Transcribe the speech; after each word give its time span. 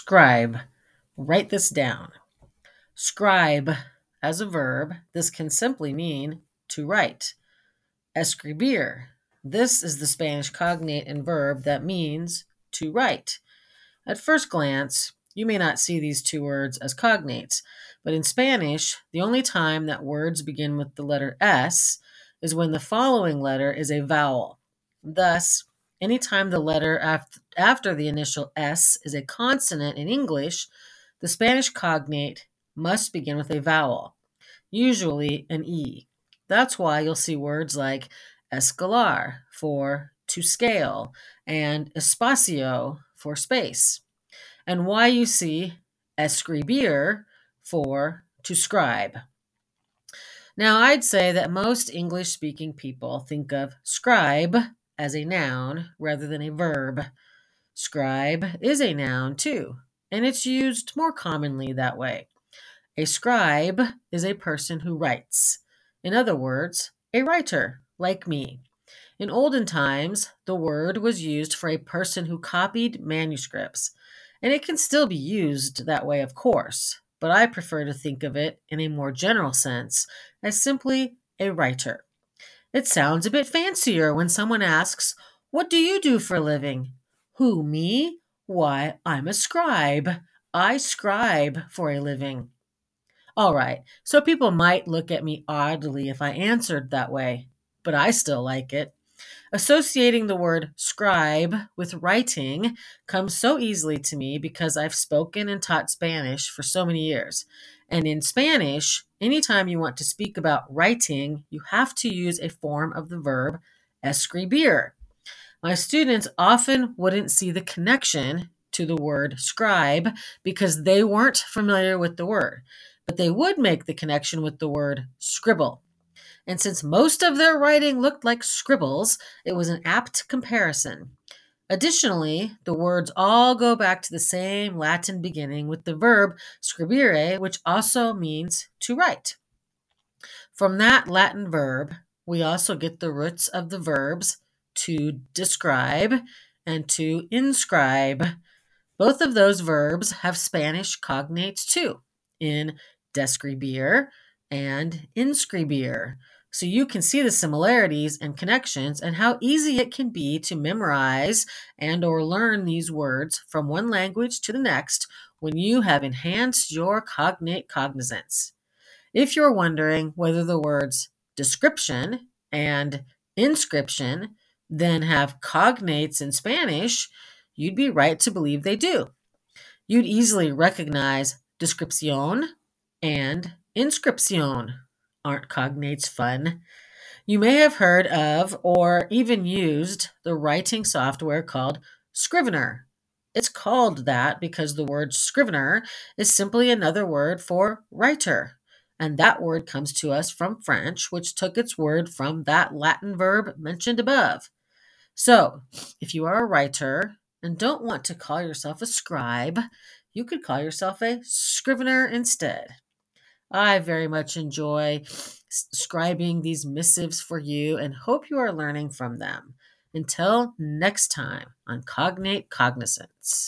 Scribe. 0.00 0.58
Write 1.16 1.50
this 1.50 1.70
down. 1.70 2.12
Scribe 2.94 3.74
as 4.22 4.40
a 4.40 4.46
verb, 4.46 4.94
this 5.12 5.28
can 5.28 5.50
simply 5.50 5.92
mean 5.92 6.42
to 6.68 6.86
write. 6.86 7.34
Escribir. 8.14 9.08
This 9.42 9.82
is 9.82 9.98
the 9.98 10.06
Spanish 10.06 10.50
cognate 10.50 11.08
and 11.08 11.24
verb 11.24 11.64
that 11.64 11.84
means 11.84 12.44
to 12.72 12.92
write. 12.92 13.40
At 14.06 14.20
first 14.20 14.48
glance, 14.48 15.14
you 15.34 15.44
may 15.44 15.58
not 15.58 15.80
see 15.80 15.98
these 15.98 16.22
two 16.22 16.44
words 16.44 16.78
as 16.78 16.94
cognates, 16.94 17.62
but 18.04 18.14
in 18.14 18.22
Spanish, 18.22 18.98
the 19.12 19.20
only 19.20 19.42
time 19.42 19.86
that 19.86 20.04
words 20.04 20.42
begin 20.42 20.76
with 20.76 20.94
the 20.94 21.02
letter 21.02 21.36
S 21.40 21.98
is 22.40 22.54
when 22.54 22.70
the 22.70 22.78
following 22.78 23.40
letter 23.40 23.72
is 23.72 23.90
a 23.90 24.06
vowel. 24.06 24.60
Thus, 25.02 25.64
anytime 26.00 26.50
the 26.50 26.60
letter 26.60 26.98
after 27.56 27.94
the 27.94 28.08
initial 28.08 28.52
S 28.56 28.98
is 29.04 29.14
a 29.14 29.22
consonant 29.22 29.98
in 29.98 30.08
English, 30.08 30.68
the 31.20 31.28
Spanish 31.28 31.70
cognate 31.70 32.46
must 32.76 33.12
begin 33.12 33.36
with 33.36 33.50
a 33.50 33.60
vowel, 33.60 34.16
usually 34.70 35.46
an 35.50 35.64
E. 35.64 36.06
That's 36.48 36.78
why 36.78 37.00
you'll 37.00 37.14
see 37.14 37.36
words 37.36 37.76
like 37.76 38.08
escalar 38.52 39.40
for 39.52 40.12
to 40.28 40.42
scale 40.42 41.12
and 41.46 41.92
espacio 41.94 43.00
for 43.16 43.34
space, 43.34 44.00
and 44.66 44.86
why 44.86 45.08
you 45.08 45.26
see 45.26 45.74
escribir 46.16 47.26
for 47.62 48.24
to 48.44 48.54
scribe. 48.54 49.18
Now, 50.56 50.78
I'd 50.78 51.04
say 51.04 51.32
that 51.32 51.50
most 51.50 51.92
English 51.92 52.30
speaking 52.30 52.72
people 52.72 53.20
think 53.20 53.52
of 53.52 53.74
scribe 53.82 54.56
as 54.98 55.14
a 55.14 55.24
noun 55.24 55.90
rather 55.98 56.26
than 56.26 56.42
a 56.42 56.50
verb. 56.50 57.02
Scribe 57.74 58.44
is 58.60 58.80
a 58.80 58.92
noun 58.92 59.36
too, 59.36 59.76
and 60.10 60.26
it's 60.26 60.44
used 60.44 60.96
more 60.96 61.12
commonly 61.12 61.72
that 61.72 61.96
way. 61.96 62.26
A 62.96 63.04
scribe 63.04 63.80
is 64.10 64.24
a 64.24 64.34
person 64.34 64.80
who 64.80 64.96
writes. 64.96 65.60
In 66.02 66.14
other 66.14 66.34
words, 66.34 66.90
a 67.14 67.22
writer, 67.22 67.82
like 67.98 68.26
me. 68.26 68.60
In 69.20 69.30
olden 69.30 69.66
times, 69.66 70.30
the 70.46 70.56
word 70.56 70.98
was 70.98 71.22
used 71.22 71.54
for 71.54 71.68
a 71.68 71.78
person 71.78 72.26
who 72.26 72.38
copied 72.38 73.00
manuscripts, 73.00 73.92
and 74.42 74.52
it 74.52 74.64
can 74.64 74.76
still 74.76 75.06
be 75.06 75.16
used 75.16 75.86
that 75.86 76.06
way, 76.06 76.20
of 76.20 76.34
course, 76.34 77.00
but 77.20 77.30
I 77.30 77.46
prefer 77.46 77.84
to 77.84 77.94
think 77.94 78.22
of 78.22 78.36
it 78.36 78.60
in 78.68 78.80
a 78.80 78.88
more 78.88 79.12
general 79.12 79.52
sense 79.52 80.06
as 80.42 80.60
simply 80.60 81.16
a 81.38 81.50
writer. 81.50 82.04
It 82.72 82.86
sounds 82.86 83.24
a 83.24 83.30
bit 83.30 83.46
fancier 83.46 84.14
when 84.14 84.28
someone 84.28 84.62
asks, 84.62 85.14
What 85.50 85.70
do 85.70 85.78
you 85.78 86.00
do 86.00 86.18
for 86.18 86.36
a 86.36 86.40
living? 86.40 86.92
Who, 87.36 87.62
me? 87.62 88.18
Why, 88.46 88.98
I'm 89.06 89.26
a 89.26 89.32
scribe. 89.32 90.10
I 90.52 90.76
scribe 90.76 91.70
for 91.70 91.90
a 91.90 92.00
living. 92.00 92.50
All 93.36 93.54
right, 93.54 93.82
so 94.04 94.20
people 94.20 94.50
might 94.50 94.88
look 94.88 95.10
at 95.10 95.24
me 95.24 95.44
oddly 95.46 96.08
if 96.08 96.20
I 96.20 96.30
answered 96.30 96.90
that 96.90 97.12
way, 97.12 97.48
but 97.84 97.94
I 97.94 98.10
still 98.10 98.42
like 98.42 98.72
it. 98.72 98.94
Associating 99.50 100.26
the 100.26 100.36
word 100.36 100.72
scribe 100.76 101.54
with 101.74 101.94
writing 101.94 102.76
comes 103.06 103.34
so 103.34 103.58
easily 103.58 103.96
to 103.96 104.16
me 104.16 104.36
because 104.36 104.76
I've 104.76 104.94
spoken 104.94 105.48
and 105.48 105.62
taught 105.62 105.90
Spanish 105.90 106.50
for 106.50 106.62
so 106.62 106.84
many 106.84 107.06
years. 107.06 107.46
And 107.88 108.06
in 108.06 108.20
Spanish, 108.20 109.04
anytime 109.22 109.68
you 109.68 109.78
want 109.78 109.96
to 109.98 110.04
speak 110.04 110.36
about 110.36 110.64
writing, 110.68 111.44
you 111.48 111.62
have 111.70 111.94
to 111.96 112.14
use 112.14 112.38
a 112.38 112.50
form 112.50 112.92
of 112.92 113.08
the 113.08 113.18
verb 113.18 113.58
escribir. 114.04 114.94
My 115.62 115.74
students 115.74 116.28
often 116.36 116.94
wouldn't 116.98 117.30
see 117.30 117.50
the 117.50 117.62
connection 117.62 118.50
to 118.72 118.84
the 118.84 118.96
word 118.96 119.36
scribe 119.38 120.10
because 120.42 120.84
they 120.84 121.02
weren't 121.02 121.38
familiar 121.38 121.98
with 121.98 122.18
the 122.18 122.26
word, 122.26 122.62
but 123.06 123.16
they 123.16 123.30
would 123.30 123.58
make 123.58 123.86
the 123.86 123.94
connection 123.94 124.42
with 124.42 124.58
the 124.58 124.68
word 124.68 125.06
scribble. 125.18 125.82
And 126.46 126.60
since 126.60 126.82
most 126.82 127.22
of 127.22 127.36
their 127.36 127.58
writing 127.58 128.00
looked 128.00 128.24
like 128.24 128.42
scribbles, 128.42 129.18
it 129.44 129.54
was 129.54 129.68
an 129.68 129.82
apt 129.84 130.28
comparison. 130.28 131.10
Additionally, 131.70 132.52
the 132.64 132.72
words 132.72 133.10
all 133.14 133.54
go 133.54 133.76
back 133.76 134.00
to 134.02 134.10
the 134.10 134.18
same 134.18 134.78
Latin 134.78 135.20
beginning 135.20 135.68
with 135.68 135.84
the 135.84 135.94
verb 135.94 136.32
scribere, 136.62 137.38
which 137.38 137.58
also 137.66 138.14
means 138.14 138.68
to 138.80 138.96
write. 138.96 139.36
From 140.54 140.78
that 140.78 141.08
Latin 141.08 141.50
verb, 141.50 141.92
we 142.24 142.42
also 142.42 142.74
get 142.74 143.00
the 143.00 143.12
roots 143.12 143.48
of 143.48 143.68
the 143.68 143.78
verbs 143.78 144.38
to 144.76 145.20
describe 145.34 146.14
and 146.66 146.88
to 146.88 147.26
inscribe. 147.30 148.24
Both 148.98 149.20
of 149.20 149.34
those 149.34 149.60
verbs 149.60 150.12
have 150.12 150.36
Spanish 150.36 150.98
cognates 150.98 151.66
too, 151.66 152.00
in 152.40 152.78
describir 153.12 154.10
and 154.50 155.08
inscribir. 155.16 156.16
So 156.50 156.64
you 156.64 156.86
can 156.86 157.02
see 157.02 157.22
the 157.22 157.30
similarities 157.30 158.18
and 158.20 158.36
connections 158.36 159.00
and 159.00 159.16
how 159.16 159.38
easy 159.40 159.78
it 159.78 159.92
can 159.92 160.10
be 160.10 160.38
to 160.40 160.56
memorize 160.56 161.46
and 161.78 162.04
or 162.04 162.24
learn 162.24 162.64
these 162.64 162.90
words 162.90 163.44
from 163.46 163.68
one 163.68 163.90
language 163.90 164.40
to 164.42 164.52
the 164.52 164.58
next 164.58 165.06
when 165.40 165.56
you 165.56 165.82
have 165.82 166.02
enhanced 166.02 166.72
your 166.72 167.00
cognate 167.00 167.68
cognizance. 167.68 168.52
If 169.12 169.36
you're 169.36 169.52
wondering 169.52 170.12
whether 170.16 170.42
the 170.42 170.60
words 170.60 171.10
description 171.36 172.28
and 172.50 173.04
inscription 173.36 174.34
then 174.70 175.02
have 175.02 175.40
cognates 175.40 176.20
in 176.20 176.32
Spanish, 176.32 177.08
you'd 177.54 177.74
be 177.74 177.90
right 177.90 178.18
to 178.20 178.30
believe 178.30 178.62
they 178.62 178.76
do. 178.76 179.10
You'd 179.86 180.06
easily 180.06 180.52
recognize 180.52 181.38
descripción 181.58 182.48
and 183.02 183.52
inscripción 183.78 184.80
Aren't 185.24 185.48
cognates 185.48 186.08
fun? 186.08 186.62
You 187.26 187.38
may 187.38 187.56
have 187.56 187.76
heard 187.76 188.06
of 188.06 188.58
or 188.62 189.06
even 189.10 189.44
used 189.44 190.08
the 190.24 190.34
writing 190.34 190.84
software 190.84 191.42
called 191.42 191.78
Scrivener. 192.12 192.86
It's 193.34 193.48
called 193.48 194.06
that 194.06 194.40
because 194.40 194.74
the 194.74 194.84
word 194.84 195.14
scrivener 195.14 195.84
is 196.16 196.32
simply 196.32 196.70
another 196.70 197.06
word 197.06 197.40
for 197.40 197.84
writer. 197.90 198.58
And 198.98 199.18
that 199.18 199.40
word 199.40 199.66
comes 199.66 199.92
to 200.00 200.10
us 200.12 200.30
from 200.30 200.60
French, 200.62 201.12
which 201.12 201.34
took 201.34 201.56
its 201.56 201.78
word 201.78 202.08
from 202.08 202.44
that 202.44 202.74
Latin 202.74 203.16
verb 203.16 203.54
mentioned 203.58 204.00
above. 204.00 204.50
So, 205.14 205.62
if 206.00 206.14
you 206.14 206.24
are 206.24 206.42
a 206.42 206.46
writer 206.46 207.16
and 207.42 207.58
don't 207.58 207.84
want 207.84 208.04
to 208.04 208.14
call 208.14 208.42
yourself 208.42 208.82
a 208.82 208.86
scribe, 208.86 209.60
you 210.12 210.24
could 210.24 210.42
call 210.42 210.60
yourself 210.60 211.02
a 211.02 211.20
scrivener 211.22 212.06
instead. 212.06 212.68
I 213.50 213.78
very 213.78 214.08
much 214.08 214.36
enjoy 214.36 215.02
scribing 215.50 216.42
these 216.42 216.66
missives 216.66 217.20
for 217.20 217.38
you 217.38 217.78
and 217.78 217.94
hope 217.94 218.30
you 218.30 218.38
are 218.38 218.52
learning 218.52 218.90
from 218.90 219.18
them. 219.18 219.54
Until 219.94 220.54
next 220.58 221.08
time 221.08 221.54
on 221.66 221.82
Cognate 221.82 222.50
Cognizance. 222.50 223.46